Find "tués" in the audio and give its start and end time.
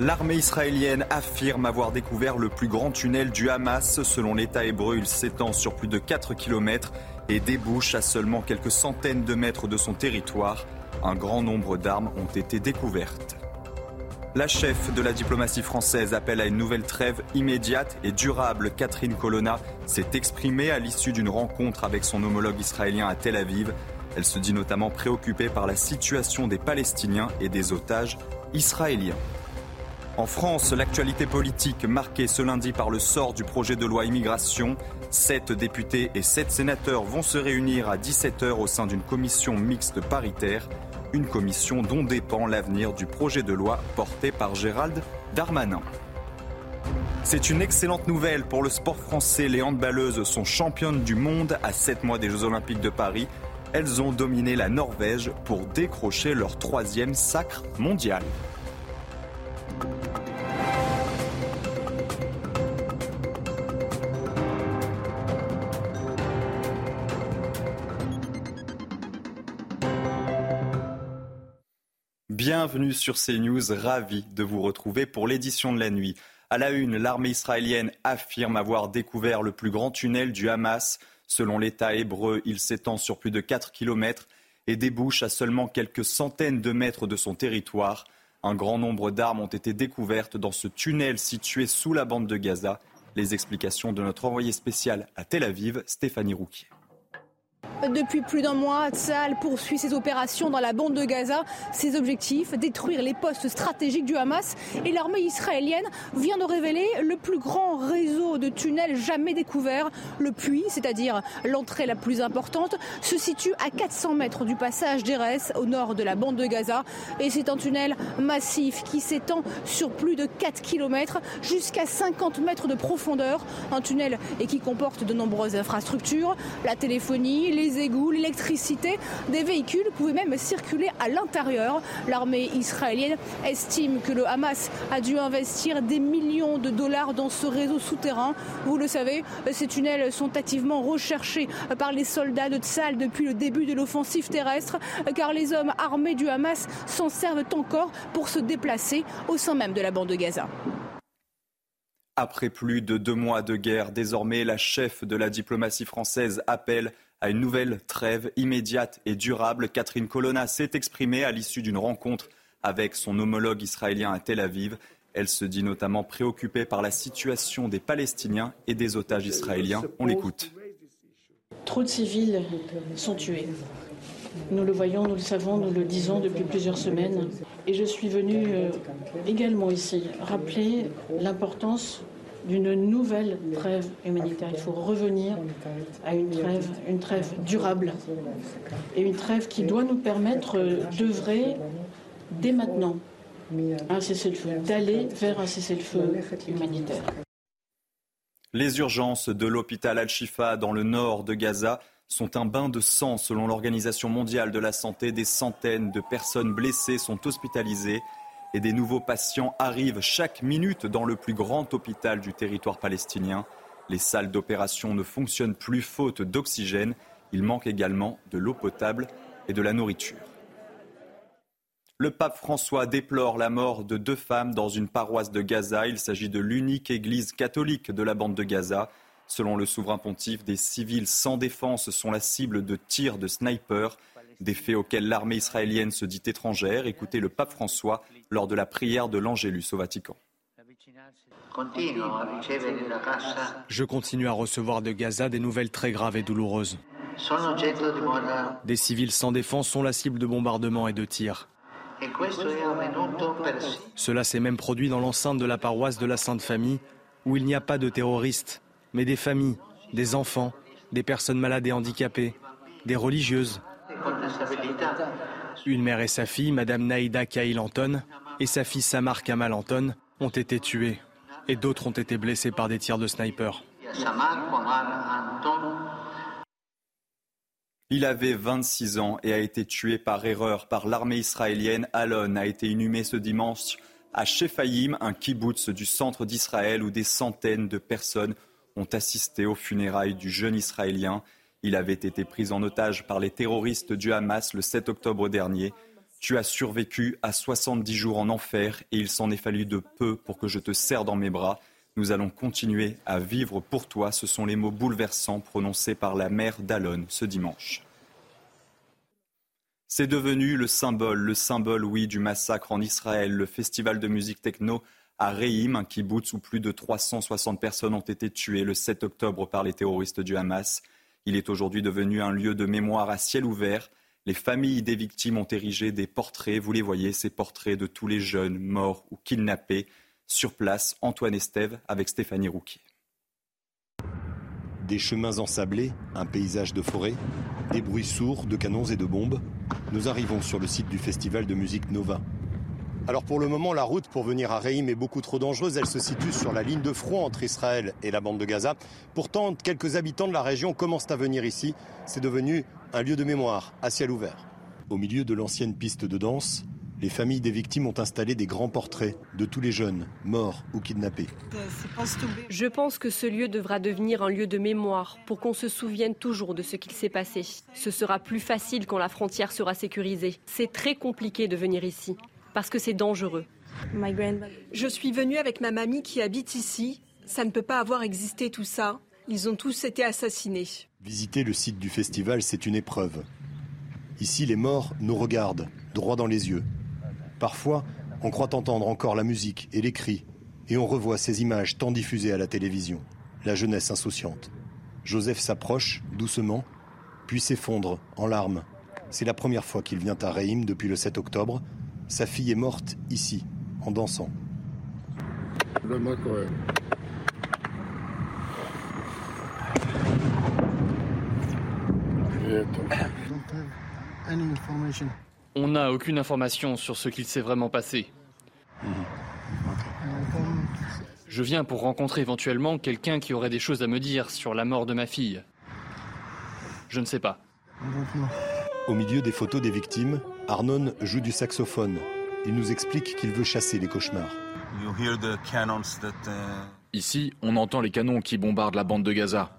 173.14-173.48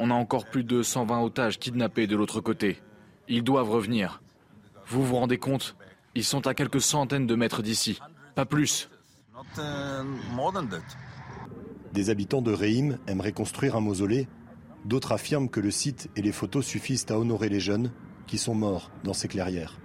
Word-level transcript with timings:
On 0.00 0.10
a 0.10 0.14
encore 0.14 0.46
plus 0.46 0.64
de 0.64 0.82
120 0.82 1.22
otages 1.22 1.58
kidnappés 1.60 2.08
de 2.08 2.16
l'autre 2.16 2.40
côté. 2.40 2.80
Ils 3.28 3.44
doivent 3.44 3.70
revenir. 3.70 4.22
Vous 4.88 5.04
vous 5.04 5.16
rendez 5.16 5.38
compte? 5.38 5.76
Ils 6.16 6.24
sont 6.24 6.46
à 6.48 6.54
quelques 6.54 6.80
centaines 6.80 7.28
de 7.28 7.36
mètres 7.36 7.62
d'ici. 7.62 8.00
Pas 8.34 8.44
plus. 8.44 8.90
Uh, 9.56 9.60
Des 11.92 12.10
habitants 12.10 12.42
de 12.42 12.52
Reim 12.52 12.98
aimeraient 13.06 13.32
construire 13.32 13.76
un 13.76 13.80
mausolée. 13.80 14.26
D'autres 14.84 15.12
affirment 15.12 15.48
que 15.48 15.60
le 15.60 15.70
site 15.70 16.10
et 16.16 16.22
les 16.22 16.32
photos 16.32 16.66
suffisent 16.66 17.06
à 17.08 17.18
honorer 17.18 17.48
les 17.48 17.60
jeunes 17.60 17.92
qui 18.26 18.38
sont 18.38 18.54
morts 18.56 18.90
dans 19.04 19.14
ces 19.14 19.28
clairières. 19.28 19.78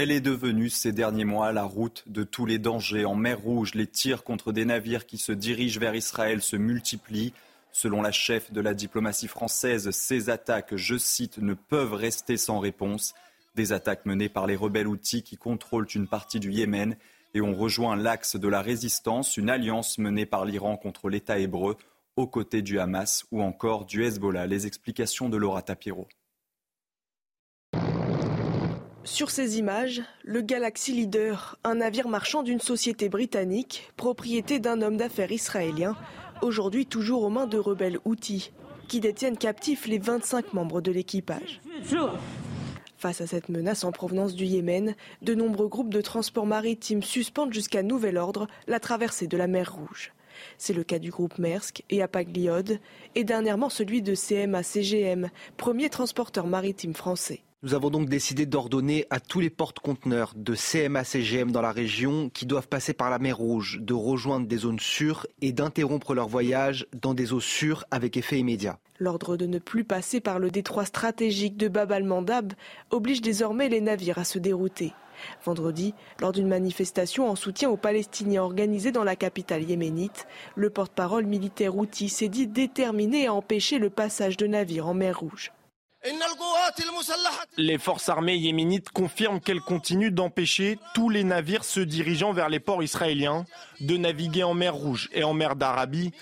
Elle 0.00 0.12
est 0.12 0.20
devenue 0.20 0.70
ces 0.70 0.92
derniers 0.92 1.24
mois 1.24 1.50
la 1.50 1.64
route 1.64 2.04
de 2.06 2.22
tous 2.22 2.46
les 2.46 2.60
dangers. 2.60 3.04
En 3.04 3.16
mer 3.16 3.40
Rouge, 3.40 3.74
les 3.74 3.88
tirs 3.88 4.22
contre 4.22 4.52
des 4.52 4.64
navires 4.64 5.06
qui 5.06 5.18
se 5.18 5.32
dirigent 5.32 5.80
vers 5.80 5.96
Israël 5.96 6.40
se 6.40 6.54
multiplient. 6.54 7.32
Selon 7.72 8.00
la 8.00 8.12
chef 8.12 8.52
de 8.52 8.60
la 8.60 8.74
diplomatie 8.74 9.26
française, 9.26 9.90
ces 9.90 10.30
attaques, 10.30 10.76
je 10.76 10.96
cite, 10.96 11.38
ne 11.38 11.52
peuvent 11.52 11.94
rester 11.94 12.36
sans 12.36 12.60
réponse. 12.60 13.12
Des 13.56 13.72
attaques 13.72 14.06
menées 14.06 14.28
par 14.28 14.46
les 14.46 14.54
rebelles 14.54 14.86
outils 14.86 15.24
qui 15.24 15.36
contrôlent 15.36 15.88
une 15.92 16.06
partie 16.06 16.38
du 16.38 16.52
Yémen 16.52 16.96
et 17.34 17.40
ont 17.40 17.56
rejoint 17.56 17.96
l'axe 17.96 18.36
de 18.36 18.46
la 18.46 18.62
résistance, 18.62 19.36
une 19.36 19.50
alliance 19.50 19.98
menée 19.98 20.26
par 20.26 20.44
l'Iran 20.44 20.76
contre 20.76 21.08
l'État 21.08 21.40
hébreu 21.40 21.76
aux 22.14 22.28
côtés 22.28 22.62
du 22.62 22.78
Hamas 22.78 23.26
ou 23.32 23.42
encore 23.42 23.84
du 23.84 24.04
Hezbollah. 24.04 24.46
Les 24.46 24.68
explications 24.68 25.28
de 25.28 25.36
Laura 25.36 25.62
Tapiro. 25.62 26.06
Sur 29.08 29.30
ces 29.30 29.58
images, 29.58 30.02
le 30.22 30.42
Galaxy 30.42 30.92
Leader, 30.92 31.58
un 31.64 31.76
navire 31.76 32.08
marchand 32.08 32.42
d'une 32.42 32.60
société 32.60 33.08
britannique, 33.08 33.90
propriété 33.96 34.58
d'un 34.58 34.82
homme 34.82 34.98
d'affaires 34.98 35.32
israélien, 35.32 35.96
aujourd'hui 36.42 36.84
toujours 36.84 37.22
aux 37.22 37.30
mains 37.30 37.46
de 37.46 37.56
rebelles 37.56 37.98
outils, 38.04 38.52
qui 38.86 39.00
détiennent 39.00 39.38
captifs 39.38 39.86
les 39.86 39.98
25 39.98 40.52
membres 40.52 40.82
de 40.82 40.92
l'équipage. 40.92 41.62
Face 42.98 43.22
à 43.22 43.26
cette 43.26 43.48
menace 43.48 43.82
en 43.82 43.92
provenance 43.92 44.34
du 44.34 44.44
Yémen, 44.44 44.94
de 45.22 45.34
nombreux 45.34 45.68
groupes 45.68 45.92
de 45.92 46.02
transport 46.02 46.46
maritime 46.46 47.02
suspendent 47.02 47.54
jusqu'à 47.54 47.82
nouvel 47.82 48.18
ordre 48.18 48.46
la 48.66 48.78
traversée 48.78 49.26
de 49.26 49.38
la 49.38 49.46
mer 49.46 49.74
Rouge. 49.74 50.12
C'est 50.58 50.74
le 50.74 50.84
cas 50.84 50.98
du 50.98 51.10
groupe 51.10 51.38
Maersk 51.38 51.82
et 51.88 52.02
Apagliode, 52.02 52.78
et 53.14 53.24
dernièrement 53.24 53.70
celui 53.70 54.02
de 54.02 54.14
CMA-CGM, 54.14 55.30
premier 55.56 55.88
transporteur 55.88 56.46
maritime 56.46 56.94
français. 56.94 57.40
Nous 57.64 57.74
avons 57.74 57.90
donc 57.90 58.08
décidé 58.08 58.46
d'ordonner 58.46 59.04
à 59.10 59.18
tous 59.18 59.40
les 59.40 59.50
porte-conteneurs 59.50 60.32
de 60.36 60.54
CMA-CGM 60.54 61.50
dans 61.50 61.60
la 61.60 61.72
région 61.72 62.30
qui 62.30 62.46
doivent 62.46 62.68
passer 62.68 62.92
par 62.92 63.10
la 63.10 63.18
mer 63.18 63.36
Rouge 63.36 63.80
de 63.80 63.94
rejoindre 63.94 64.46
des 64.46 64.58
zones 64.58 64.78
sûres 64.78 65.26
et 65.42 65.50
d'interrompre 65.50 66.14
leur 66.14 66.28
voyage 66.28 66.86
dans 67.02 67.14
des 67.14 67.32
eaux 67.32 67.40
sûres 67.40 67.84
avec 67.90 68.16
effet 68.16 68.38
immédiat. 68.38 68.78
L'ordre 69.00 69.36
de 69.36 69.46
ne 69.46 69.58
plus 69.58 69.82
passer 69.82 70.20
par 70.20 70.38
le 70.38 70.52
détroit 70.52 70.84
stratégique 70.84 71.56
de 71.56 71.66
Bab 71.66 71.90
al-Mandab 71.90 72.52
oblige 72.90 73.22
désormais 73.22 73.68
les 73.68 73.80
navires 73.80 74.18
à 74.18 74.24
se 74.24 74.38
dérouter. 74.38 74.92
Vendredi, 75.44 75.94
lors 76.20 76.30
d'une 76.30 76.46
manifestation 76.46 77.28
en 77.28 77.34
soutien 77.34 77.70
aux 77.70 77.76
Palestiniens 77.76 78.44
organisée 78.44 78.92
dans 78.92 79.02
la 79.02 79.16
capitale 79.16 79.68
yéménite, 79.68 80.28
le 80.54 80.70
porte-parole 80.70 81.26
militaire 81.26 81.76
Houthi 81.76 82.08
s'est 82.08 82.28
dit 82.28 82.46
déterminé 82.46 83.26
à 83.26 83.34
empêcher 83.34 83.80
le 83.80 83.90
passage 83.90 84.36
de 84.36 84.46
navires 84.46 84.86
en 84.86 84.94
mer 84.94 85.18
Rouge. 85.18 85.50
Les 87.56 87.78
forces 87.78 88.08
armées 88.08 88.36
yéménites 88.36 88.90
confirment 88.90 89.40
qu'elles 89.40 89.60
continuent 89.60 90.12
d'empêcher 90.12 90.78
tous 90.94 91.10
les 91.10 91.24
navires 91.24 91.64
se 91.64 91.80
dirigeant 91.80 92.32
vers 92.32 92.48
les 92.48 92.60
ports 92.60 92.82
israéliens 92.82 93.44
de 93.80 93.96
naviguer 93.96 94.42
en 94.42 94.54
mer 94.54 94.74
Rouge 94.74 95.08
et 95.12 95.24
en 95.24 95.34
mer 95.34 95.56
d'Arabie 95.56 96.12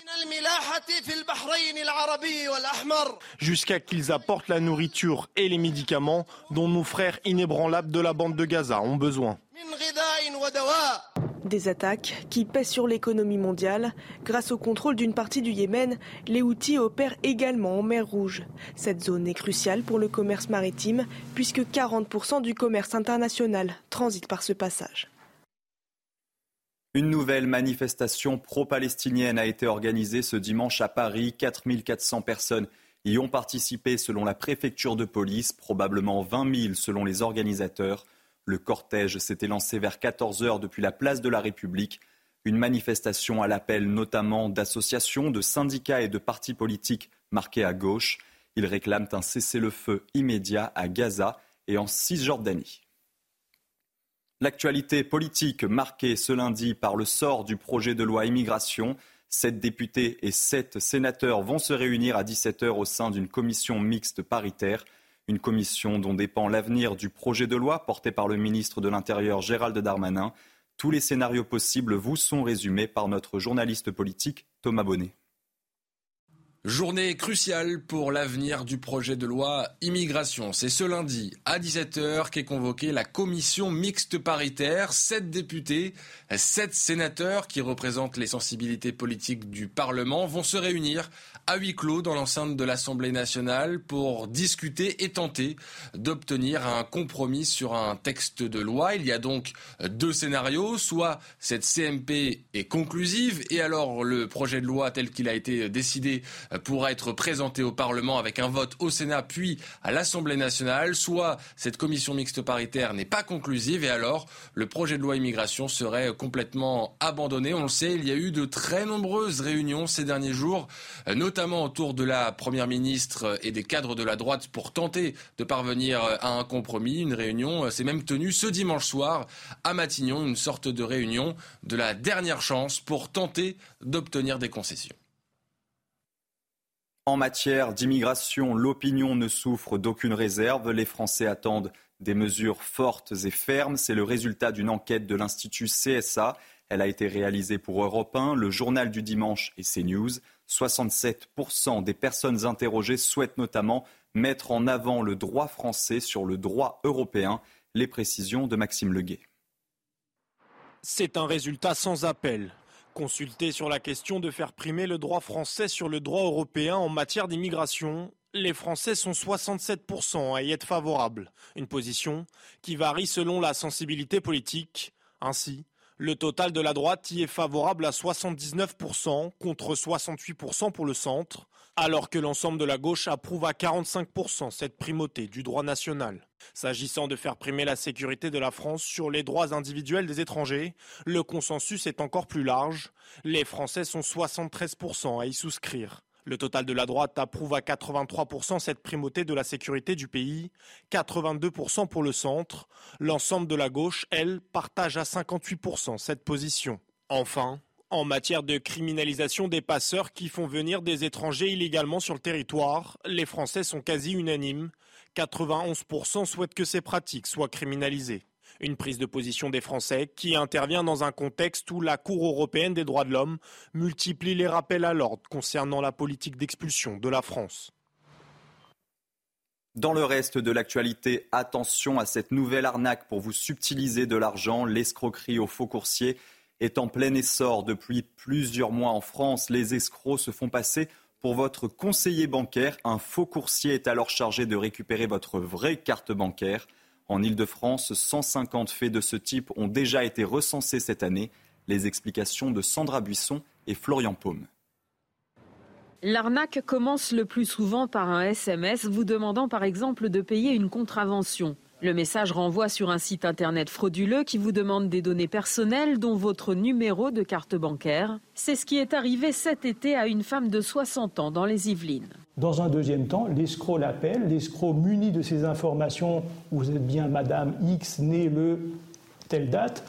jusqu'à 3.39 3.79
qu'ils 3.79 4.11
apportent 4.11 4.47
la 4.47 4.59
nourriture 4.59 5.29
et 5.35 5.49
les 5.49 5.57
médicaments 5.57 6.25
dont 6.51 6.67
nos 6.67 6.83
frères 6.83 7.19
inébranlables 7.25 7.91
de 7.91 7.99
la 7.99 8.13
bande 8.13 8.35
de 8.35 8.45
Gaza 8.45 8.81
ont 8.81 8.95
besoin. 8.95 9.37
Des 11.45 11.67
attaques 11.69 12.25
qui 12.29 12.43
pèsent 12.43 12.69
sur 12.69 12.87
l'économie 12.87 13.37
mondiale. 13.37 13.93
Grâce 14.23 14.51
au 14.51 14.57
contrôle 14.57 14.95
d'une 14.95 15.13
partie 15.13 15.41
du 15.41 15.51
Yémen, 15.51 15.97
les 16.27 16.41
Houthis 16.41 16.77
opèrent 16.77 17.15
également 17.23 17.79
en 17.79 17.83
mer 17.83 18.05
Rouge. 18.05 18.43
Cette 18.75 19.03
zone 19.03 19.27
est 19.27 19.33
cruciale 19.33 19.83
pour 19.83 19.99
le 19.99 20.09
commerce 20.09 20.49
maritime 20.49 21.05
puisque 21.35 21.61
40% 21.61 22.41
du 22.41 22.53
commerce 22.53 22.95
international 22.95 23.75
transite 23.89 24.27
par 24.27 24.43
ce 24.43 24.53
passage. 24.53 25.09
Une 26.93 27.09
nouvelle 27.09 27.47
manifestation 27.47 28.37
pro-palestinienne 28.37 29.37
a 29.39 29.45
été 29.45 29.67
organisée 29.67 30.21
ce 30.21 30.35
dimanche 30.35 30.81
à 30.81 30.89
Paris. 30.89 31.33
4400 31.37 32.21
personnes 32.23 32.67
y 33.05 33.17
ont 33.17 33.29
participé 33.29 33.97
selon 33.97 34.25
la 34.25 34.33
préfecture 34.33 34.95
de 34.95 35.05
police, 35.05 35.53
probablement 35.53 36.23
20 36.23 36.55
000 36.55 36.73
selon 36.73 37.05
les 37.05 37.21
organisateurs. 37.21 38.03
Le 38.47 38.57
cortège 38.57 39.17
s'était 39.17 39.47
lancé 39.47 39.77
vers 39.77 39.99
14 39.99 40.41
heures 40.41 40.61
depuis 40.61 40.81
la 40.81 40.93
place 40.93 41.19
de 41.19 41.27
la 41.27 41.41
République. 41.41 41.99
Une 42.45 42.55
manifestation 42.55 43.43
à 43.43 43.47
l'appel 43.47 43.91
notamment 43.91 44.47
d'associations, 44.47 45.31
de 45.31 45.41
syndicats 45.41 46.01
et 46.01 46.07
de 46.07 46.17
partis 46.17 46.53
politiques 46.53 47.11
marqués 47.29 47.65
à 47.65 47.73
gauche. 47.73 48.19
Ils 48.55 48.65
réclament 48.65 49.09
un 49.11 49.21
cessez-le-feu 49.21 50.05
immédiat 50.13 50.71
à 50.75 50.87
Gaza 50.87 51.41
et 51.67 51.77
en 51.77 51.87
Cisjordanie. 51.87 52.83
L'actualité 54.39 55.03
politique 55.03 55.65
marquée 55.65 56.15
ce 56.15 56.31
lundi 56.31 56.73
par 56.73 56.95
le 56.95 57.03
sort 57.03 57.43
du 57.43 57.57
projet 57.57 57.95
de 57.95 58.03
loi 58.05 58.25
immigration. 58.25 58.95
Sept 59.27 59.59
députés 59.59 60.25
et 60.25 60.31
sept 60.31 60.79
sénateurs 60.79 61.41
vont 61.41 61.59
se 61.59 61.73
réunir 61.73 62.15
à 62.15 62.23
17h 62.23 62.67
au 62.67 62.85
sein 62.85 63.11
d'une 63.11 63.27
commission 63.27 63.77
mixte 63.81 64.21
paritaire. 64.21 64.85
Une 65.29 65.39
commission 65.39 65.99
dont 65.99 66.13
dépend 66.13 66.47
l'avenir 66.47 66.95
du 66.95 67.09
projet 67.09 67.47
de 67.47 67.57
loi 67.57 67.85
porté 67.85 68.11
par 68.11 68.29
le 68.29 68.37
ministre 68.37 68.79
de 68.79 68.87
l'Intérieur 68.87 69.41
Gérald 69.41 69.77
Darmanin. 69.77 70.31
Tous 70.77 70.89
les 70.89 71.01
scénarios 71.01 71.43
possibles 71.43 71.95
vous 71.95 72.15
sont 72.15 72.43
résumés 72.43 72.87
par 72.87 73.09
notre 73.09 73.37
journaliste 73.37 73.91
politique 73.91 74.47
Thomas 74.61 74.83
Bonnet. 74.83 75.13
Journée 76.65 77.15
cruciale 77.15 77.79
pour 77.79 78.11
l'avenir 78.11 78.65
du 78.65 78.77
projet 78.77 79.15
de 79.15 79.25
loi 79.25 79.69
immigration. 79.81 80.51
C'est 80.51 80.69
ce 80.69 80.83
lundi 80.83 81.33
à 81.45 81.59
17h 81.59 82.29
qu'est 82.29 82.43
convoquée 82.43 82.91
la 82.91 83.05
commission 83.05 83.71
mixte 83.71 84.17
paritaire. 84.17 84.91
Sept 84.91 85.29
députés, 85.29 85.93
sept 86.35 86.73
sénateurs 86.73 87.47
qui 87.47 87.61
représentent 87.61 88.17
les 88.17 88.27
sensibilités 88.27 88.91
politiques 88.91 89.49
du 89.49 89.69
Parlement 89.69 90.25
vont 90.25 90.43
se 90.43 90.57
réunir 90.57 91.09
à 91.45 91.55
huis 91.55 91.75
clos 91.75 92.01
dans 92.01 92.13
l'enceinte 92.13 92.57
de 92.57 92.63
l'Assemblée 92.65 93.13
nationale 93.13 93.79
pour 93.79 94.27
discuter 94.27 95.05
et 95.05 95.09
tenter 95.09 95.55
d'obtenir 95.93 96.67
un 96.67 96.83
compromis 96.83 97.45
sur 97.45 97.75
un 97.75 97.95
texte 97.95 98.43
de 98.43 98.59
loi. 98.59 98.95
Il 98.95 99.05
y 99.05 99.13
a 99.13 99.19
donc 99.19 99.53
deux 99.87 100.11
scénarios. 100.11 100.77
Soit 100.77 101.19
cette 101.39 101.63
CMP 101.63 102.43
est 102.53 102.67
conclusive 102.67 103.45
et 103.49 103.61
alors 103.61 104.03
le 104.03 104.27
projet 104.27 104.59
de 104.59 104.65
loi 104.65 104.91
tel 104.91 105.09
qu'il 105.11 105.29
a 105.29 105.33
été 105.33 105.69
décidé 105.69 106.23
pourra 106.57 106.91
être 106.91 107.11
présenté 107.11 107.63
au 107.63 107.71
Parlement 107.71 108.19
avec 108.19 108.39
un 108.39 108.49
vote 108.49 108.75
au 108.79 108.89
Sénat 108.89 109.23
puis 109.23 109.57
à 109.83 109.91
l'Assemblée 109.91 110.37
nationale. 110.37 110.95
Soit 110.95 111.37
cette 111.55 111.77
commission 111.77 112.13
mixte 112.13 112.41
paritaire 112.41 112.93
n'est 112.93 113.05
pas 113.05 113.23
conclusive 113.23 113.83
et 113.83 113.89
alors 113.89 114.25
le 114.53 114.67
projet 114.67 114.97
de 114.97 115.03
loi 115.03 115.15
immigration 115.15 115.67
serait 115.67 116.13
complètement 116.15 116.97
abandonné. 116.99 117.53
On 117.53 117.63
le 117.63 117.69
sait, 117.69 117.93
il 117.93 118.07
y 118.07 118.11
a 118.11 118.15
eu 118.15 118.31
de 118.31 118.45
très 118.45 118.85
nombreuses 118.85 119.41
réunions 119.41 119.87
ces 119.87 120.03
derniers 120.03 120.33
jours, 120.33 120.67
notamment 121.15 121.37
notamment 121.37 121.65
autour 121.65 121.93
de 121.93 122.03
la 122.03 122.31
Première 122.31 122.65
ministre 122.65 123.37
et 123.43 123.51
des 123.51 123.63
cadres 123.63 123.93
de 123.93 124.01
la 124.01 124.15
droite 124.15 124.47
pour 124.47 124.73
tenter 124.73 125.13
de 125.37 125.43
parvenir 125.43 126.01
à 126.01 126.39
un 126.39 126.43
compromis. 126.43 127.01
Une 127.01 127.13
réunion 127.13 127.69
s'est 127.69 127.83
même 127.83 128.03
tenue 128.05 128.31
ce 128.31 128.47
dimanche 128.47 128.87
soir 128.87 129.27
à 129.63 129.75
Matignon, 129.75 130.25
une 130.25 130.35
sorte 130.35 130.67
de 130.67 130.83
réunion 130.83 131.35
de 131.61 131.75
la 131.75 131.93
dernière 131.93 132.41
chance 132.41 132.79
pour 132.79 133.11
tenter 133.11 133.55
d'obtenir 133.81 134.39
des 134.39 134.49
concessions. 134.49 134.95
En 137.07 137.15
matière 137.15 137.73
d'immigration, 137.73 138.53
l'opinion 138.53 139.15
ne 139.15 139.29
souffre 139.29 139.77
d'aucune 139.77 140.11
réserve. 140.11 140.71
Les 140.71 140.83
Français 140.83 141.25
attendent 141.25 141.71
des 142.01 142.13
mesures 142.13 142.61
fortes 142.61 143.13
et 143.23 143.31
fermes. 143.31 143.77
C'est 143.77 143.95
le 143.95 144.03
résultat 144.03 144.51
d'une 144.51 144.69
enquête 144.69 145.07
de 145.07 145.15
l'Institut 145.15 145.67
CSA. 145.67 146.35
Elle 146.67 146.81
a 146.81 146.87
été 146.87 147.07
réalisée 147.07 147.59
pour 147.59 147.81
Europe 147.81 148.13
1, 148.13 148.35
le 148.35 148.51
journal 148.51 148.91
du 148.91 149.03
dimanche 149.03 149.53
et 149.57 149.63
CNews. 149.63 150.19
67% 150.49 151.81
des 151.81 151.93
personnes 151.93 152.45
interrogées 152.45 152.97
souhaitent 152.97 153.37
notamment 153.37 153.85
mettre 154.13 154.51
en 154.51 154.67
avant 154.67 155.01
le 155.01 155.15
droit 155.15 155.47
français 155.47 156.01
sur 156.01 156.25
le 156.25 156.37
droit 156.37 156.81
européen. 156.83 157.39
Les 157.73 157.87
précisions 157.87 158.47
de 158.47 158.57
Maxime 158.57 158.91
Leguet. 158.91 159.21
C'est 160.81 161.15
un 161.15 161.25
résultat 161.25 161.73
sans 161.73 162.03
appel. 162.03 162.51
Consulté 162.97 163.51
sur 163.51 163.69
la 163.69 163.79
question 163.79 164.19
de 164.19 164.31
faire 164.31 164.53
primer 164.53 164.87
le 164.87 164.97
droit 164.97 165.19
français 165.19 165.67
sur 165.67 165.87
le 165.87 165.99
droit 165.99 166.23
européen 166.23 166.77
en 166.77 166.89
matière 166.89 167.27
d'immigration, 167.27 168.11
les 168.33 168.55
Français 168.55 168.95
sont 168.95 169.11
67% 169.11 170.35
à 170.35 170.41
y 170.41 170.51
être 170.51 170.65
favorables. 170.65 171.31
Une 171.55 171.67
position 171.67 172.25
qui 172.63 172.75
varie 172.75 173.05
selon 173.05 173.39
la 173.39 173.53
sensibilité 173.53 174.19
politique. 174.19 174.93
Ainsi, 175.21 175.63
le 175.97 176.15
total 176.15 176.51
de 176.51 176.59
la 176.59 176.73
droite 176.73 177.11
y 177.11 177.21
est 177.21 177.27
favorable 177.27 177.85
à 177.85 177.91
79% 177.91 179.29
contre 179.37 179.75
68% 179.75 180.71
pour 180.71 180.87
le 180.87 180.95
centre, 180.95 181.47
alors 181.77 182.09
que 182.09 182.17
l'ensemble 182.17 182.57
de 182.57 182.65
la 182.65 182.79
gauche 182.79 183.07
approuve 183.07 183.45
à 183.45 183.51
45% 183.51 184.49
cette 184.49 184.77
primauté 184.77 185.27
du 185.27 185.43
droit 185.43 185.61
national. 185.61 186.27
S'agissant 186.55 187.07
de 187.07 187.15
faire 187.15 187.37
primer 187.37 187.65
la 187.65 187.75
sécurité 187.75 188.31
de 188.31 188.39
la 188.39 188.49
France 188.49 188.81
sur 188.81 189.11
les 189.11 189.21
droits 189.21 189.53
individuels 189.53 190.07
des 190.07 190.19
étrangers, 190.19 190.73
le 191.05 191.21
consensus 191.21 191.85
est 191.85 192.01
encore 192.01 192.25
plus 192.25 192.43
large. 192.43 192.91
Les 193.23 193.45
Français 193.45 193.83
sont 193.83 193.99
73% 193.99 195.21
à 195.21 195.27
y 195.27 195.33
souscrire. 195.33 196.01
Le 196.25 196.37
total 196.37 196.65
de 196.65 196.73
la 196.73 196.87
droite 196.87 197.17
approuve 197.19 197.53
à 197.53 197.59
83% 197.59 198.59
cette 198.59 198.81
primauté 198.81 199.23
de 199.23 199.33
la 199.33 199.43
sécurité 199.43 199.95
du 199.95 200.07
pays, 200.07 200.51
82% 200.91 201.87
pour 201.87 202.03
le 202.03 202.11
centre. 202.11 202.67
L'ensemble 202.99 203.47
de 203.47 203.55
la 203.55 203.69
gauche, 203.69 204.05
elle, 204.09 204.41
partage 204.41 204.97
à 204.97 205.03
58% 205.03 205.97
cette 205.99 206.25
position. 206.25 206.79
Enfin, 207.07 207.61
en 207.89 208.03
matière 208.03 208.43
de 208.43 208.57
criminalisation 208.57 209.47
des 209.47 209.61
passeurs 209.61 210.11
qui 210.11 210.27
font 210.27 210.47
venir 210.47 210.81
des 210.81 211.05
étrangers 211.05 211.51
illégalement 211.51 211.99
sur 211.99 212.13
le 212.13 212.19
territoire, 212.19 212.97
les 213.05 213.25
Français 213.25 213.63
sont 213.63 213.81
quasi 213.81 214.13
unanimes. 214.13 214.71
91% 215.15 216.25
souhaitent 216.25 216.53
que 216.53 216.65
ces 216.65 216.81
pratiques 216.81 217.27
soient 217.27 217.47
criminalisées. 217.47 218.23
Une 218.59 218.75
prise 218.75 218.97
de 218.97 219.05
position 219.05 219.49
des 219.49 219.61
Français 219.61 220.11
qui 220.15 220.35
intervient 220.35 220.83
dans 220.83 221.03
un 221.03 221.11
contexte 221.11 221.69
où 221.71 221.79
la 221.79 221.97
Cour 221.97 222.25
européenne 222.25 222.73
des 222.73 222.85
droits 222.85 223.03
de 223.03 223.11
l'homme 223.11 223.37
multiplie 223.73 224.35
les 224.35 224.47
rappels 224.47 224.85
à 224.85 224.93
l'ordre 224.93 225.23
concernant 225.29 225.81
la 225.81 225.91
politique 225.91 226.37
d'expulsion 226.37 226.97
de 226.97 227.09
la 227.09 227.21
France. 227.21 227.71
Dans 229.75 229.93
le 229.93 230.03
reste 230.03 230.39
de 230.39 230.51
l'actualité, 230.51 231.27
attention 231.31 231.99
à 231.99 232.07
cette 232.07 232.31
nouvelle 232.31 232.65
arnaque 232.65 233.07
pour 233.07 233.19
vous 233.19 233.31
subtiliser 233.31 234.07
de 234.07 234.15
l'argent. 234.15 234.65
L'escroquerie 234.65 235.37
au 235.37 235.45
faux 235.45 235.67
coursier 235.67 236.17
est 236.59 236.77
en 236.77 236.87
plein 236.87 237.13
essor 237.13 237.63
depuis 237.63 238.01
plusieurs 238.01 238.71
mois 238.71 238.91
en 238.91 239.01
France. 239.01 239.49
Les 239.49 239.75
escrocs 239.75 240.19
se 240.19 240.31
font 240.31 240.49
passer 240.49 240.89
pour 241.19 241.35
votre 241.35 241.67
conseiller 241.67 242.27
bancaire. 242.27 242.77
Un 242.83 242.97
faux 242.97 243.25
coursier 243.25 243.73
est 243.73 243.87
alors 243.87 244.09
chargé 244.09 244.45
de 244.45 244.55
récupérer 244.55 245.07
votre 245.07 245.39
vraie 245.39 245.77
carte 245.77 246.11
bancaire. 246.11 246.67
En 247.07 247.23
Ile-de-France, 247.23 247.93
150 247.93 248.69
faits 248.69 248.91
de 248.91 249.01
ce 249.01 249.15
type 249.15 249.51
ont 249.55 249.67
déjà 249.67 250.03
été 250.03 250.23
recensés 250.23 250.79
cette 250.79 251.03
année. 251.03 251.31
Les 251.67 251.87
explications 251.87 252.51
de 252.51 252.61
Sandra 252.61 253.01
Buisson 253.01 253.41
et 253.65 253.73
Florian 253.73 254.13
Paume. 254.13 254.47
L'arnaque 256.03 256.61
commence 256.65 257.11
le 257.11 257.25
plus 257.25 257.45
souvent 257.45 257.87
par 257.87 258.09
un 258.09 258.21
SMS 258.21 258.85
vous 258.85 259.03
demandant 259.03 259.47
par 259.47 259.63
exemple 259.63 260.09
de 260.09 260.21
payer 260.21 260.53
une 260.53 260.69
contravention. 260.69 261.57
Le 261.79 261.93
message 261.93 262.31
renvoie 262.31 262.69
sur 262.69 262.89
un 262.89 262.97
site 262.97 263.23
internet 263.23 263.69
frauduleux 263.69 264.23
qui 264.23 264.39
vous 264.39 264.51
demande 264.51 264.89
des 264.89 265.03
données 265.03 265.27
personnelles 265.27 265.99
dont 265.99 266.15
votre 266.15 266.55
numéro 266.55 267.11
de 267.11 267.21
carte 267.21 267.53
bancaire. 267.53 268.17
C'est 268.33 268.55
ce 268.55 268.65
qui 268.65 268.79
est 268.79 268.95
arrivé 268.95 269.31
cet 269.31 269.63
été 269.63 269.95
à 269.95 270.07
une 270.07 270.23
femme 270.23 270.49
de 270.49 270.59
60 270.59 271.19
ans 271.19 271.29
dans 271.29 271.45
les 271.45 271.69
Yvelines. 271.69 272.09
Dans 272.35 272.63
un 272.63 272.69
deuxième 272.69 273.05
temps, 273.05 273.27
l'escroc 273.27 273.77
l'appelle, 273.77 274.27
l'escroc 274.27 274.73
muni 274.73 275.11
de 275.11 275.21
ces 275.21 275.45
informations, 275.45 276.23
vous 276.51 276.71
êtes 276.71 276.85
bien 276.85 277.07
Madame 277.07 277.53
X, 277.61 277.99
née 277.99 278.27
le 278.27 278.57
telle 279.29 279.51
date, 279.51 279.83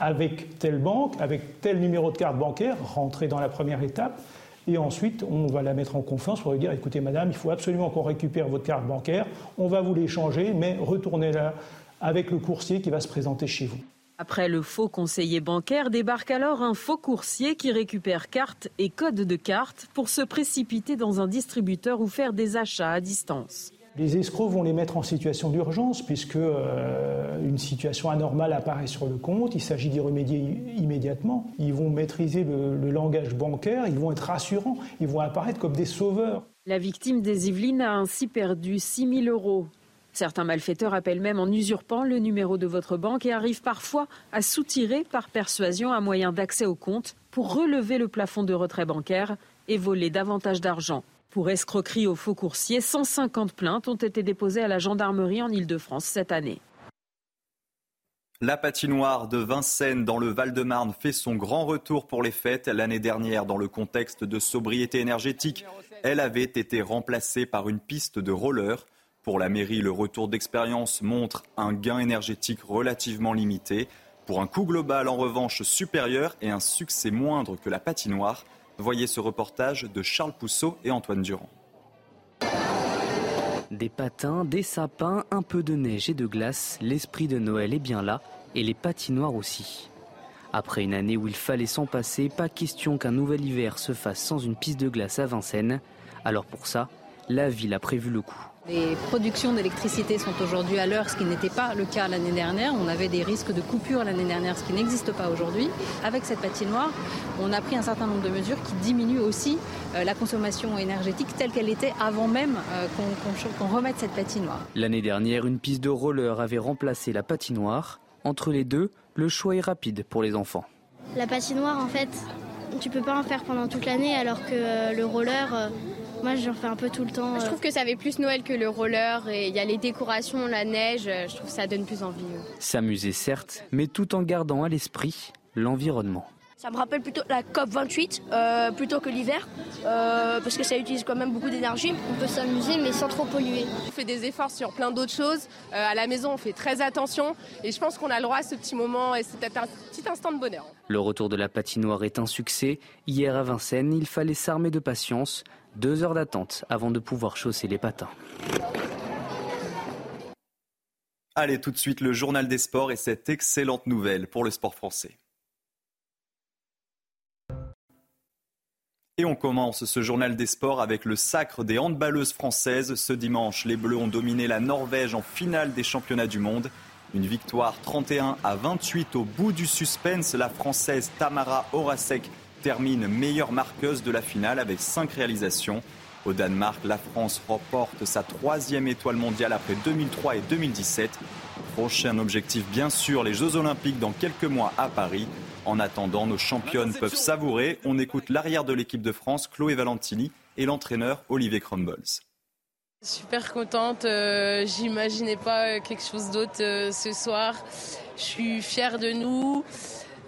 avec 0.00 0.58
telle 0.58 0.78
banque, 0.78 1.14
avec 1.20 1.60
tel 1.60 1.78
numéro 1.78 2.10
de 2.10 2.16
carte 2.16 2.36
bancaire, 2.36 2.76
rentré 2.82 3.28
dans 3.28 3.38
la 3.38 3.48
première 3.48 3.84
étape, 3.84 4.20
Et 4.68 4.78
ensuite, 4.78 5.24
on 5.28 5.46
va 5.46 5.62
la 5.62 5.74
mettre 5.74 5.96
en 5.96 6.02
confiance 6.02 6.40
pour 6.40 6.52
lui 6.52 6.58
dire 6.58 6.72
écoutez, 6.72 7.00
madame, 7.00 7.28
il 7.30 7.36
faut 7.36 7.50
absolument 7.50 7.90
qu'on 7.90 8.02
récupère 8.02 8.48
votre 8.48 8.64
carte 8.64 8.86
bancaire, 8.86 9.26
on 9.58 9.66
va 9.66 9.80
vous 9.80 9.94
l'échanger, 9.94 10.52
mais 10.54 10.76
retournez-la 10.80 11.54
avec 12.00 12.30
le 12.30 12.38
coursier 12.38 12.80
qui 12.80 12.90
va 12.90 13.00
se 13.00 13.08
présenter 13.08 13.46
chez 13.46 13.66
vous. 13.66 13.78
Après 14.18 14.48
le 14.48 14.62
faux 14.62 14.88
conseiller 14.88 15.40
bancaire, 15.40 15.90
débarque 15.90 16.30
alors 16.30 16.62
un 16.62 16.74
faux 16.74 16.96
coursier 16.96 17.56
qui 17.56 17.72
récupère 17.72 18.30
carte 18.30 18.68
et 18.78 18.88
code 18.88 19.16
de 19.16 19.36
carte 19.36 19.88
pour 19.94 20.08
se 20.08 20.22
précipiter 20.22 20.96
dans 20.96 21.20
un 21.20 21.26
distributeur 21.26 22.00
ou 22.00 22.06
faire 22.06 22.32
des 22.32 22.56
achats 22.56 22.92
à 22.92 23.00
distance. 23.00 23.72
Les 23.96 24.16
escrocs 24.16 24.50
vont 24.50 24.62
les 24.62 24.72
mettre 24.72 24.96
en 24.96 25.02
situation 25.02 25.50
d'urgence 25.50 26.00
puisque 26.00 26.36
euh, 26.36 27.38
une 27.46 27.58
situation 27.58 28.08
anormale 28.08 28.54
apparaît 28.54 28.86
sur 28.86 29.06
le 29.06 29.16
compte. 29.16 29.54
Il 29.54 29.60
s'agit 29.60 29.90
d'y 29.90 30.00
remédier 30.00 30.38
immédiatement. 30.78 31.46
Ils 31.58 31.74
vont 31.74 31.90
maîtriser 31.90 32.42
le, 32.42 32.76
le, 32.76 32.90
langage 32.90 33.34
bancaire, 33.34 33.86
ils 33.86 33.98
vont 33.98 34.10
être 34.10 34.20
rassurants, 34.20 34.78
ils 35.00 35.08
vont 35.08 35.20
apparaître 35.20 35.58
comme 35.58 35.76
des 35.76 35.84
sauveurs. 35.84 36.44
La 36.64 36.78
victime 36.78 37.20
des 37.20 37.48
Yvelines 37.48 37.82
a 37.82 37.92
ainsi 37.92 38.28
perdu 38.28 38.78
6 38.78 39.24
000 39.24 39.36
euros. 39.36 39.66
Certains 40.14 40.44
malfaiteurs 40.44 40.94
appellent 40.94 41.20
même 41.20 41.38
en 41.38 41.46
usurpant 41.46 42.04
le 42.04 42.18
numéro 42.18 42.56
de 42.56 42.66
votre 42.66 42.96
banque 42.96 43.26
et 43.26 43.32
arrivent 43.32 43.62
parfois 43.62 44.06
à 44.30 44.40
soutirer 44.40 45.04
par 45.10 45.28
persuasion 45.28 45.92
un 45.92 46.00
moyen 46.00 46.32
d'accès 46.32 46.66
au 46.66 46.74
compte 46.74 47.14
pour 47.30 47.54
relever 47.54 47.98
le 47.98 48.08
plafond 48.08 48.42
de 48.42 48.54
retrait 48.54 48.86
bancaire 48.86 49.36
et 49.68 49.76
voler 49.76 50.10
davantage 50.10 50.60
d'argent. 50.60 51.02
Pour 51.32 51.48
escroquerie 51.48 52.06
au 52.06 52.14
faux 52.14 52.34
coursier, 52.34 52.82
150 52.82 53.54
plaintes 53.54 53.88
ont 53.88 53.96
été 53.96 54.22
déposées 54.22 54.60
à 54.60 54.68
la 54.68 54.78
gendarmerie 54.78 55.40
en 55.40 55.48
Ile-de-France 55.48 56.04
cette 56.04 56.30
année. 56.30 56.60
La 58.42 58.58
patinoire 58.58 59.28
de 59.28 59.38
Vincennes 59.38 60.04
dans 60.04 60.18
le 60.18 60.26
Val-de-Marne 60.28 60.92
fait 60.92 61.12
son 61.12 61.34
grand 61.34 61.64
retour 61.64 62.06
pour 62.06 62.22
les 62.22 62.32
fêtes. 62.32 62.68
L'année 62.68 62.98
dernière, 62.98 63.46
dans 63.46 63.56
le 63.56 63.66
contexte 63.66 64.24
de 64.24 64.38
sobriété 64.38 65.00
énergétique, 65.00 65.64
elle 66.02 66.20
avait 66.20 66.42
été 66.42 66.82
remplacée 66.82 67.46
par 67.46 67.70
une 67.70 67.80
piste 67.80 68.18
de 68.18 68.32
roller. 68.32 68.84
Pour 69.22 69.38
la 69.38 69.48
mairie, 69.48 69.80
le 69.80 69.90
retour 69.90 70.28
d'expérience 70.28 71.00
montre 71.00 71.44
un 71.56 71.72
gain 71.72 71.98
énergétique 71.98 72.60
relativement 72.60 73.32
limité. 73.32 73.88
Pour 74.26 74.42
un 74.42 74.46
coût 74.46 74.66
global 74.66 75.08
en 75.08 75.16
revanche 75.16 75.62
supérieur 75.62 76.36
et 76.42 76.50
un 76.50 76.60
succès 76.60 77.10
moindre 77.10 77.56
que 77.56 77.70
la 77.70 77.80
patinoire, 77.80 78.44
Voyez 78.78 79.06
ce 79.06 79.20
reportage 79.20 79.84
de 79.84 80.02
Charles 80.02 80.32
Pousseau 80.32 80.78
et 80.84 80.90
Antoine 80.90 81.22
Durand. 81.22 81.48
Des 83.70 83.88
patins, 83.88 84.44
des 84.44 84.62
sapins, 84.62 85.24
un 85.30 85.42
peu 85.42 85.62
de 85.62 85.74
neige 85.74 86.10
et 86.10 86.14
de 86.14 86.26
glace, 86.26 86.78
l'esprit 86.80 87.26
de 87.26 87.38
Noël 87.38 87.72
est 87.72 87.78
bien 87.78 88.02
là 88.02 88.20
et 88.54 88.62
les 88.62 88.74
patinoires 88.74 89.34
aussi. 89.34 89.88
Après 90.52 90.82
une 90.82 90.92
année 90.92 91.16
où 91.16 91.26
il 91.26 91.34
fallait 91.34 91.64
s'en 91.64 91.86
passer, 91.86 92.28
pas 92.28 92.50
question 92.50 92.98
qu'un 92.98 93.12
nouvel 93.12 93.42
hiver 93.42 93.78
se 93.78 93.92
fasse 93.92 94.20
sans 94.20 94.38
une 94.38 94.56
piste 94.56 94.78
de 94.80 94.90
glace 94.90 95.18
à 95.18 95.26
Vincennes. 95.26 95.80
Alors 96.24 96.44
pour 96.44 96.66
ça, 96.66 96.88
la 97.28 97.48
ville 97.48 97.74
a 97.74 97.80
prévu 97.80 98.10
le 98.10 98.22
coup. 98.22 98.38
Les 98.68 98.94
productions 99.08 99.52
d'électricité 99.52 100.18
sont 100.18 100.34
aujourd'hui 100.40 100.78
à 100.78 100.86
l'heure, 100.86 101.10
ce 101.10 101.16
qui 101.16 101.24
n'était 101.24 101.50
pas 101.50 101.74
le 101.74 101.84
cas 101.84 102.06
l'année 102.06 102.30
dernière. 102.30 102.72
On 102.74 102.86
avait 102.86 103.08
des 103.08 103.24
risques 103.24 103.52
de 103.52 103.60
coupure 103.60 104.04
l'année 104.04 104.24
dernière, 104.24 104.56
ce 104.56 104.62
qui 104.62 104.72
n'existe 104.72 105.12
pas 105.12 105.30
aujourd'hui. 105.30 105.68
Avec 106.04 106.24
cette 106.24 106.38
patinoire, 106.38 106.90
on 107.40 107.52
a 107.52 107.60
pris 107.60 107.76
un 107.76 107.82
certain 107.82 108.06
nombre 108.06 108.22
de 108.22 108.28
mesures 108.28 108.62
qui 108.62 108.72
diminuent 108.74 109.18
aussi 109.18 109.58
euh, 109.96 110.04
la 110.04 110.14
consommation 110.14 110.78
énergétique 110.78 111.26
telle 111.36 111.50
qu'elle 111.50 111.68
était 111.68 111.92
avant 112.00 112.28
même 112.28 112.56
euh, 112.72 112.86
qu'on 113.58 113.66
remette 113.66 113.96
cette 113.98 114.12
patinoire. 114.12 114.60
L'année 114.76 115.02
dernière, 115.02 115.44
une 115.44 115.58
piste 115.58 115.82
de 115.82 115.90
roller 115.90 116.40
avait 116.40 116.58
remplacé 116.58 117.12
la 117.12 117.24
patinoire. 117.24 117.98
Entre 118.22 118.52
les 118.52 118.62
deux, 118.62 118.92
le 119.16 119.28
choix 119.28 119.56
est 119.56 119.60
rapide 119.60 120.04
pour 120.08 120.22
les 120.22 120.36
enfants. 120.36 120.64
La 121.16 121.26
patinoire, 121.26 121.78
en 121.78 121.88
fait, 121.88 122.08
tu 122.80 122.90
peux 122.90 123.02
pas 123.02 123.18
en 123.18 123.22
faire 123.22 123.44
pendant 123.44 123.68
toute 123.68 123.86
l'année 123.86 124.14
alors 124.14 124.40
que 124.44 124.52
euh, 124.52 124.92
le 124.92 125.04
roller 125.04 125.70
moi, 126.22 126.36
j'en 126.36 126.54
fais 126.54 126.68
un 126.68 126.76
peu 126.76 126.88
tout 126.88 127.04
le 127.04 127.10
temps. 127.10 127.40
Je 127.40 127.46
trouve 127.46 127.58
que 127.58 127.72
ça 127.72 127.84
fait 127.84 127.96
plus 127.96 128.20
Noël 128.20 128.44
que 128.44 128.52
le 128.52 128.68
roller 128.68 129.28
et 129.28 129.48
il 129.48 129.54
y 129.56 129.58
a 129.58 129.64
les 129.64 129.76
décorations, 129.76 130.46
la 130.46 130.64
neige. 130.64 131.02
Je 131.06 131.34
trouve 131.34 131.48
que 131.48 131.52
ça 131.52 131.66
donne 131.66 131.84
plus 131.84 132.04
envie. 132.04 132.22
S'amuser, 132.60 133.10
certes, 133.10 133.64
mais 133.72 133.88
tout 133.88 134.14
en 134.14 134.22
gardant 134.22 134.62
à 134.62 134.68
l'esprit 134.68 135.32
l'environnement. 135.56 136.24
Ça 136.62 136.70
me 136.70 136.76
rappelle 136.76 137.02
plutôt 137.02 137.22
la 137.28 137.42
COP 137.42 137.70
28 137.70 138.22
euh, 138.30 138.70
plutôt 138.70 139.00
que 139.00 139.08
l'hiver 139.08 139.48
euh, 139.84 140.40
parce 140.40 140.56
que 140.56 140.62
ça 140.62 140.78
utilise 140.78 141.02
quand 141.02 141.16
même 141.16 141.32
beaucoup 141.32 141.50
d'énergie. 141.50 141.92
On 142.08 142.14
peut 142.20 142.28
s'amuser 142.28 142.76
mais 142.78 142.92
sans 142.92 143.08
trop 143.08 143.24
polluer. 143.24 143.64
On 143.88 143.90
fait 143.90 144.04
des 144.04 144.26
efforts 144.26 144.52
sur 144.52 144.72
plein 144.72 144.92
d'autres 144.92 145.10
choses. 145.12 145.48
Euh, 145.72 145.90
à 145.90 145.96
la 145.96 146.06
maison, 146.06 146.34
on 146.34 146.36
fait 146.36 146.52
très 146.52 146.80
attention 146.80 147.34
et 147.64 147.72
je 147.72 147.80
pense 147.80 147.98
qu'on 147.98 148.10
a 148.10 148.18
le 148.18 148.22
droit 148.22 148.36
à 148.36 148.42
ce 148.44 148.54
petit 148.54 148.76
moment 148.76 149.16
et 149.16 149.24
c'est 149.24 149.40
peut-être 149.40 149.56
un 149.56 149.66
petit 149.90 150.08
instant 150.08 150.30
de 150.30 150.38
bonheur. 150.38 150.64
Le 150.86 151.00
retour 151.00 151.28
de 151.28 151.34
la 151.34 151.48
patinoire 151.48 152.04
est 152.04 152.20
un 152.20 152.26
succès. 152.26 152.78
Hier 153.08 153.34
à 153.34 153.42
Vincennes, 153.42 153.92
il 153.92 154.06
fallait 154.06 154.32
s'armer 154.32 154.70
de 154.70 154.78
patience. 154.78 155.42
Deux 155.74 156.04
heures 156.04 156.14
d'attente 156.14 156.64
avant 156.68 156.92
de 156.92 157.00
pouvoir 157.00 157.36
chausser 157.36 157.66
les 157.66 157.78
patins. 157.78 158.10
Allez, 161.34 161.60
tout 161.60 161.72
de 161.72 161.78
suite, 161.78 162.00
le 162.00 162.12
journal 162.12 162.46
des 162.46 162.58
sports 162.58 162.92
et 162.92 162.96
cette 162.96 163.28
excellente 163.28 163.88
nouvelle 163.88 164.28
pour 164.28 164.44
le 164.44 164.52
sport 164.52 164.76
français. 164.76 165.18
Et 169.18 169.26
on 169.26 169.34
commence 169.34 169.84
ce 169.84 170.00
journal 170.00 170.36
des 170.36 170.46
sports 170.46 170.80
avec 170.80 171.04
le 171.04 171.16
sacre 171.16 171.64
des 171.64 171.78
handballeuses 171.78 172.32
françaises. 172.32 172.94
Ce 172.94 173.12
dimanche, 173.12 173.66
les 173.66 173.76
Bleus 173.76 173.98
ont 173.98 174.08
dominé 174.08 174.46
la 174.46 174.58
Norvège 174.58 175.14
en 175.14 175.20
finale 175.20 175.74
des 175.74 175.82
championnats 175.82 176.26
du 176.26 176.38
monde. 176.38 176.70
Une 177.12 177.26
victoire 177.26 177.74
31 177.82 178.38
à 178.42 178.56
28 178.56 179.14
au 179.16 179.24
bout 179.24 179.52
du 179.52 179.66
suspense. 179.66 180.32
La 180.32 180.48
Française 180.48 181.10
Tamara 181.18 181.66
Horacek 181.74 182.22
termine 182.62 183.06
meilleure 183.06 183.52
marqueuse 183.52 184.02
de 184.02 184.10
la 184.10 184.22
finale 184.22 184.58
avec 184.58 184.80
5 184.80 185.12
réalisations. 185.12 185.82
Au 186.24 186.32
Danemark, 186.32 186.80
la 186.82 186.96
France 186.96 187.42
remporte 187.46 188.06
sa 188.06 188.22
troisième 188.22 188.88
étoile 188.88 189.16
mondiale 189.16 189.52
après 189.52 189.74
2003 189.84 190.36
et 190.36 190.42
2017. 190.48 191.10
Prochain 191.74 192.16
objectif, 192.16 192.64
bien 192.72 192.88
sûr, 192.88 193.24
les 193.24 193.34
Jeux 193.34 193.56
Olympiques 193.56 193.98
dans 193.98 194.12
quelques 194.12 194.44
mois 194.44 194.72
à 194.78 194.88
Paris. 194.88 195.28
En 195.64 195.78
attendant, 195.78 196.26
nos 196.26 196.38
championnes 196.38 196.92
peuvent 196.92 197.14
savourer. 197.14 197.78
On 197.84 197.98
écoute 197.98 198.28
l'arrière 198.28 198.64
de 198.64 198.72
l'équipe 198.72 199.02
de 199.02 199.12
France, 199.12 199.46
Chloé 199.46 199.74
Valentini, 199.74 200.32
et 200.56 200.66
l'entraîneur 200.66 201.22
Olivier 201.28 201.60
Crumbles. 201.60 202.02
Super 203.02 203.52
contente, 203.52 204.04
euh, 204.04 204.64
j'imaginais 204.66 205.36
pas 205.36 205.80
quelque 205.80 206.02
chose 206.02 206.30
d'autre 206.30 206.62
euh, 206.62 206.92
ce 206.92 207.12
soir. 207.12 207.54
Je 208.16 208.22
suis 208.22 208.62
fière 208.62 208.98
de 208.98 209.12
nous. 209.12 209.64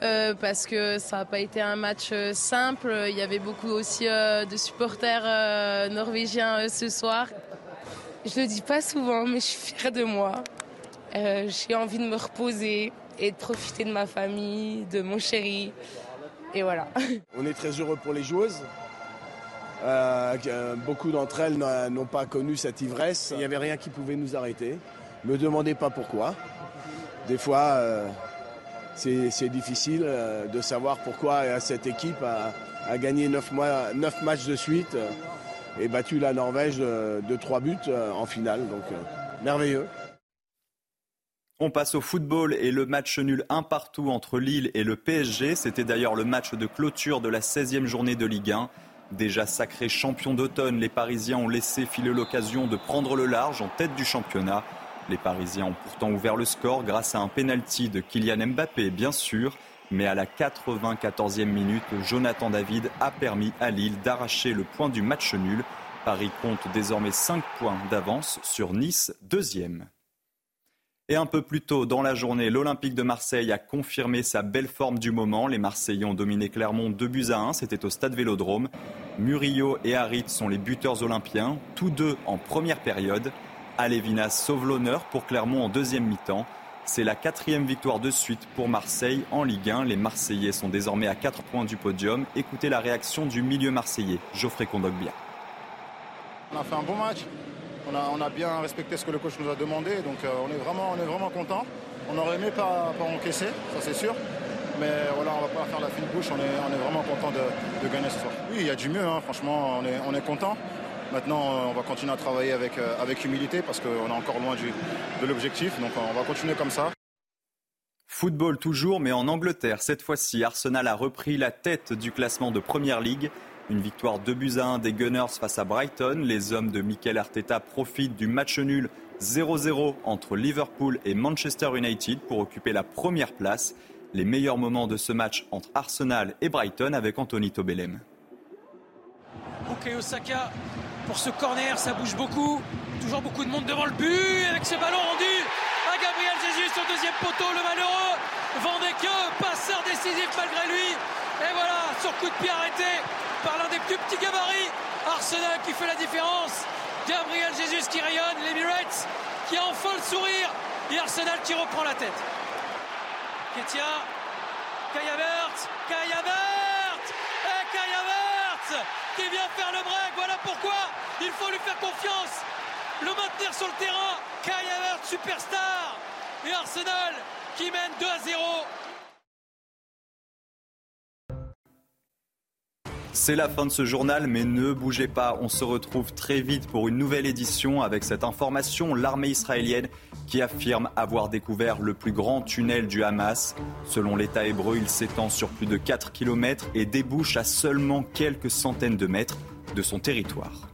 Euh, 0.02 0.34
parce 0.34 0.66
que 0.66 0.98
ça 0.98 1.18
n'a 1.18 1.24
pas 1.24 1.38
été 1.38 1.60
un 1.60 1.76
match 1.76 2.10
euh, 2.12 2.34
simple. 2.34 3.06
Il 3.08 3.16
y 3.16 3.22
avait 3.22 3.38
beaucoup 3.38 3.68
aussi 3.68 4.06
euh, 4.06 4.44
de 4.44 4.56
supporters 4.56 5.90
norvégiens 5.90 6.68
ce 6.68 6.88
soir. 6.88 7.28
Je 8.26 8.40
le 8.40 8.46
dis 8.46 8.60
pas 8.60 8.80
souvent, 8.80 9.24
mais 9.24 9.40
je 9.40 9.46
suis 9.46 9.74
fière 9.74 9.92
de 9.92 10.04
moi. 10.04 10.42
J'ai 11.14 11.74
envie 11.76 11.98
de 11.98 12.04
me 12.04 12.16
reposer 12.16 12.92
et 13.18 13.30
de 13.30 13.36
profiter 13.36 13.84
de 13.84 13.92
ma 13.92 14.06
famille, 14.06 14.84
de 14.90 15.02
mon 15.02 15.18
chéri. 15.18 15.72
Et 16.54 16.62
voilà. 16.62 16.88
On 17.38 17.46
est 17.46 17.54
très 17.54 17.70
heureux 17.70 17.98
pour 18.02 18.12
les 18.12 18.22
joueuses. 18.22 18.60
beaucoup 20.86 21.10
d'entre 21.10 21.40
elles 21.40 21.58
n'ont 21.58 22.06
pas 22.06 22.26
connu 22.26 22.56
cette 22.56 22.80
ivresse. 22.80 23.30
Il 23.32 23.38
n'y 23.38 23.44
avait 23.44 23.58
rien 23.58 23.76
qui 23.76 23.90
pouvait 23.90 24.16
nous 24.16 24.36
arrêter. 24.36 24.78
Me 25.24 25.38
demandez 25.38 25.74
pas 25.74 25.90
pourquoi. 25.90 26.34
Des 27.28 27.38
fois, 27.38 27.80
c'est 28.96 29.48
difficile 29.48 30.02
euh, 30.04 30.46
de 30.46 30.60
savoir 30.60 30.98
pourquoi 30.98 31.60
cette 31.60 31.86
équipe 31.86 32.22
a, 32.22 32.98
gagné 32.98 33.28
9, 33.28 33.52
matchs 34.22 34.46
de 34.46 34.56
suite 34.56 34.94
euh, 34.94 35.08
et 35.80 35.88
battu 35.88 36.18
la 36.18 36.32
Norvège 36.32 36.78
de, 36.78 37.36
3 37.40 37.60
buts 37.60 37.76
euh, 37.88 38.12
en 38.12 38.26
finale. 38.26 38.60
Donc 38.68 38.82
merveilleux. 39.42 39.86
On 41.60 41.70
passe 41.70 41.94
au 41.94 42.00
football 42.00 42.52
et 42.54 42.72
le 42.72 42.84
match 42.84 43.16
nul 43.20 43.44
un 43.48 43.62
partout 43.62 44.10
entre 44.10 44.40
Lille 44.40 44.72
et 44.74 44.82
le 44.82 44.96
PSG. 44.96 45.54
C'était 45.54 45.84
d'ailleurs 45.84 46.16
le 46.16 46.24
match 46.24 46.52
de 46.54 46.66
clôture 46.66 47.20
de 47.20 47.28
la 47.28 47.38
16e 47.38 47.86
journée 47.86 48.16
de 48.16 48.26
Ligue 48.26 48.50
1. 48.50 48.70
Déjà 49.12 49.46
sacrés 49.46 49.88
champions 49.88 50.34
d'automne, 50.34 50.80
les 50.80 50.88
Parisiens 50.88 51.38
ont 51.38 51.48
laissé 51.48 51.86
filer 51.86 52.10
l'occasion 52.10 52.66
de 52.66 52.74
prendre 52.74 53.14
le 53.14 53.26
large 53.26 53.62
en 53.62 53.68
tête 53.68 53.94
du 53.94 54.04
championnat. 54.04 54.64
Les 55.08 55.16
Parisiens 55.16 55.66
ont 55.66 55.76
pourtant 55.84 56.10
ouvert 56.10 56.34
le 56.34 56.44
score 56.44 56.82
grâce 56.82 57.14
à 57.14 57.20
un 57.20 57.28
penalty 57.28 57.88
de 57.88 58.00
Kylian 58.00 58.48
Mbappé, 58.48 58.90
bien 58.90 59.12
sûr. 59.12 59.56
Mais 59.92 60.06
à 60.06 60.16
la 60.16 60.26
94e 60.26 61.44
minute, 61.44 61.84
Jonathan 62.02 62.50
David 62.50 62.90
a 63.00 63.12
permis 63.12 63.52
à 63.60 63.70
Lille 63.70 64.00
d'arracher 64.02 64.54
le 64.54 64.64
point 64.64 64.88
du 64.88 65.02
match 65.02 65.34
nul. 65.34 65.62
Paris 66.04 66.32
compte 66.42 66.66
désormais 66.72 67.12
5 67.12 67.44
points 67.60 67.78
d'avance 67.92 68.40
sur 68.42 68.72
Nice, 68.72 69.14
deuxième. 69.22 69.86
Et 71.10 71.16
un 71.16 71.26
peu 71.26 71.42
plus 71.42 71.60
tôt 71.60 71.84
dans 71.84 72.00
la 72.00 72.14
journée, 72.14 72.48
l'Olympique 72.48 72.94
de 72.94 73.02
Marseille 73.02 73.52
a 73.52 73.58
confirmé 73.58 74.22
sa 74.22 74.40
belle 74.40 74.68
forme 74.68 74.98
du 74.98 75.10
moment. 75.10 75.46
Les 75.46 75.58
Marseillais 75.58 76.06
ont 76.06 76.14
dominé 76.14 76.48
Clermont 76.48 76.88
2 76.88 77.08
buts 77.08 77.26
à 77.28 77.40
1, 77.40 77.52
c'était 77.52 77.84
au 77.84 77.90
stade 77.90 78.14
Vélodrome. 78.14 78.70
Murillo 79.18 79.76
et 79.84 79.96
Harit 79.96 80.24
sont 80.28 80.48
les 80.48 80.56
buteurs 80.56 81.02
olympiens, 81.02 81.58
tous 81.74 81.90
deux 81.90 82.16
en 82.24 82.38
première 82.38 82.80
période. 82.80 83.32
Alévinas 83.76 84.30
sauve 84.30 84.66
l'honneur 84.66 85.04
pour 85.04 85.26
Clermont 85.26 85.64
en 85.64 85.68
deuxième 85.68 86.06
mi-temps. 86.06 86.46
C'est 86.86 87.04
la 87.04 87.16
quatrième 87.16 87.66
victoire 87.66 88.00
de 88.00 88.10
suite 88.10 88.48
pour 88.56 88.70
Marseille 88.70 89.24
en 89.30 89.44
Ligue 89.44 89.68
1. 89.68 89.84
Les 89.84 89.96
Marseillais 89.96 90.52
sont 90.52 90.70
désormais 90.70 91.06
à 91.06 91.14
4 91.14 91.42
points 91.42 91.66
du 91.66 91.76
podium. 91.76 92.24
Écoutez 92.34 92.70
la 92.70 92.80
réaction 92.80 93.26
du 93.26 93.42
milieu 93.42 93.70
marseillais, 93.70 94.20
Geoffrey 94.32 94.64
Kondogbia. 94.64 95.12
On 96.50 96.60
a 96.60 96.64
fait 96.64 96.74
un 96.74 96.82
bon 96.82 96.96
match. 96.96 97.26
On 97.86 98.20
a, 98.20 98.30
bien 98.30 98.60
respecté 98.60 98.96
ce 98.96 99.04
que 99.04 99.10
le 99.10 99.18
coach 99.18 99.34
nous 99.38 99.50
a 99.50 99.54
demandé. 99.54 99.96
Donc 99.96 100.18
euh, 100.24 100.28
on 100.44 100.50
est 100.50 101.04
vraiment, 101.04 101.30
content. 101.30 101.64
On 102.10 102.18
aurait 102.18 102.36
aimé 102.36 102.50
pas, 102.54 102.92
encaisser, 103.00 103.46
ça 103.46 103.80
c'est 103.80 103.94
sûr. 103.94 104.14
Mais 104.80 104.90
voilà, 105.14 105.32
on 105.38 105.42
va 105.42 105.48
pas 105.48 105.64
faire 105.66 105.80
la 105.80 105.88
fine 105.88 106.04
bouche. 106.12 106.26
On 106.32 106.38
est, 106.38 106.78
vraiment 106.82 107.02
content 107.02 107.30
de, 107.30 107.88
gagner 107.88 108.08
ce 108.08 108.20
soir. 108.20 108.32
Oui, 108.50 108.58
il 108.60 108.66
y 108.66 108.70
a 108.70 108.74
du 108.74 108.88
mieux. 108.88 109.04
Hein. 109.04 109.20
Franchement, 109.22 109.80
on 109.80 110.14
est, 110.14 110.18
on 110.18 110.20
content. 110.20 110.56
Maintenant, 111.12 111.42
euh, 111.42 111.70
on 111.70 111.72
va 111.74 111.82
continuer 111.82 112.12
à 112.12 112.16
travailler 112.16 112.52
avec, 112.52 112.78
euh, 112.78 113.14
humilité 113.24 113.62
parce 113.62 113.80
qu'on 113.80 114.08
est 114.08 114.16
encore 114.16 114.40
loin 114.40 114.56
de 114.56 115.26
l'objectif. 115.26 115.78
Donc 115.80 115.90
on 115.96 116.18
va 116.18 116.24
continuer 116.24 116.54
comme 116.54 116.70
ça. 116.70 116.93
Football 118.06 118.58
toujours, 118.58 119.00
mais 119.00 119.12
en 119.12 119.28
Angleterre. 119.28 119.82
Cette 119.82 120.02
fois-ci, 120.02 120.44
Arsenal 120.44 120.86
a 120.86 120.94
repris 120.94 121.36
la 121.36 121.50
tête 121.50 121.92
du 121.92 122.12
classement 122.12 122.50
de 122.50 122.60
Première 122.60 123.00
Ligue. 123.00 123.30
Une 123.70 123.80
victoire 123.80 124.18
2 124.18 124.34
buts 124.34 124.58
à 124.58 124.66
1 124.66 124.78
des 124.78 124.92
Gunners 124.92 125.38
face 125.40 125.58
à 125.58 125.64
Brighton. 125.64 126.22
Les 126.22 126.52
hommes 126.52 126.70
de 126.70 126.80
Mikel 126.80 127.18
Arteta 127.18 127.60
profitent 127.60 128.16
du 128.16 128.26
match 128.26 128.58
nul 128.58 128.90
0-0 129.20 129.94
entre 130.04 130.36
Liverpool 130.36 131.00
et 131.04 131.14
Manchester 131.14 131.70
United 131.74 132.20
pour 132.20 132.38
occuper 132.38 132.72
la 132.72 132.82
première 132.82 133.32
place. 133.32 133.74
Les 134.12 134.24
meilleurs 134.24 134.58
moments 134.58 134.86
de 134.86 134.96
ce 134.96 135.12
match 135.12 135.46
entre 135.50 135.70
Arsenal 135.74 136.34
et 136.40 136.48
Brighton 136.48 136.92
avec 136.92 137.18
Anthony 137.18 137.50
Tobelem. 137.50 138.00
Ok 139.70 139.90
Osaka 139.96 140.52
pour 141.06 141.18
ce 141.18 141.30
corner, 141.30 141.78
ça 141.78 141.92
bouge 141.92 142.16
beaucoup. 142.16 142.62
Toujours 143.00 143.20
beaucoup 143.20 143.44
de 143.44 143.50
monde 143.50 143.66
devant 143.66 143.84
le 143.84 143.92
but 143.92 144.46
avec 144.50 144.64
ce 144.64 144.74
ballon 144.74 144.96
rendu 144.96 145.34
à 145.92 145.96
Gabriel 146.00 146.32
Jesus 146.40 146.72
sur 146.72 146.86
poteau, 147.20 147.50
le 147.52 147.62
malheureux. 147.62 148.16
Vendeke, 148.62 149.08
passeur 149.40 149.82
décisif 149.84 150.28
malgré 150.36 150.66
lui. 150.68 150.90
Et 150.92 151.52
voilà, 151.52 151.90
sur 152.00 152.16
coup 152.18 152.26
de 152.26 152.38
pied 152.42 152.50
arrêté 152.50 152.86
par 153.42 153.58
l'un 153.58 153.68
des 153.68 153.80
plus 153.80 153.98
petits 153.98 154.18
gabarits. 154.18 154.70
Arsenal 155.06 155.60
qui 155.66 155.72
fait 155.72 155.86
la 155.86 155.96
différence. 155.96 156.64
Gabriel 157.06 157.52
Jesus 157.54 157.88
qui 157.90 158.00
rayonne, 158.00 158.38
l'Emirates 158.44 159.08
qui 159.48 159.56
a 159.56 159.64
enfin 159.64 159.90
le 159.96 160.02
sourire. 160.02 160.50
Et 160.90 160.98
Arsenal 160.98 161.40
qui 161.42 161.54
reprend 161.54 161.82
la 161.82 161.94
tête. 161.94 162.18
Ketia, 163.54 163.84
Kayavert, 164.92 165.56
Kayavert 165.88 166.98
et 167.46 167.76
Kayavert 167.76 168.86
qui 169.16 169.28
vient 169.28 169.48
faire 169.56 169.72
le 169.72 169.82
break. 169.82 170.12
Voilà 170.16 170.36
pourquoi 170.42 170.80
il 171.20 171.30
faut 171.32 171.50
lui 171.50 171.58
faire 171.58 171.78
confiance. 171.78 172.42
Le 173.02 173.08
maintenir 173.08 173.52
sur 173.52 173.66
le 173.66 173.72
terrain. 173.74 174.16
Kai 174.42 174.52
superstar. 175.04 175.83
Et 176.46 176.52
Arsenal 176.52 177.14
qui 177.56 177.64
mène 177.64 177.92
2 178.00 178.06
à 178.06 178.18
0. 178.24 178.38
C'est 183.12 183.36
la 183.36 183.48
fin 183.48 183.64
de 183.64 183.70
ce 183.70 183.84
journal, 183.84 184.26
mais 184.26 184.44
ne 184.44 184.72
bougez 184.72 185.06
pas, 185.08 185.38
on 185.40 185.48
se 185.48 185.64
retrouve 185.64 186.12
très 186.12 186.40
vite 186.40 186.66
pour 186.66 186.88
une 186.88 186.98
nouvelle 186.98 187.26
édition 187.26 187.80
avec 187.80 188.04
cette 188.04 188.24
information. 188.24 188.94
L'armée 188.94 189.28
israélienne 189.28 189.88
qui 190.26 190.42
affirme 190.42 190.90
avoir 190.96 191.28
découvert 191.28 191.80
le 191.80 191.94
plus 191.94 192.12
grand 192.12 192.42
tunnel 192.42 192.88
du 192.88 193.04
Hamas. 193.04 193.54
Selon 193.86 194.16
l'État 194.16 194.46
hébreu, 194.46 194.76
il 194.76 194.88
s'étend 194.88 195.30
sur 195.30 195.48
plus 195.48 195.66
de 195.66 195.76
4 195.76 196.12
km 196.12 196.66
et 196.74 196.84
débouche 196.84 197.36
à 197.36 197.44
seulement 197.44 198.02
quelques 198.02 198.50
centaines 198.50 198.96
de 198.96 199.06
mètres 199.06 199.38
de 199.74 199.82
son 199.82 199.98
territoire. 200.00 200.73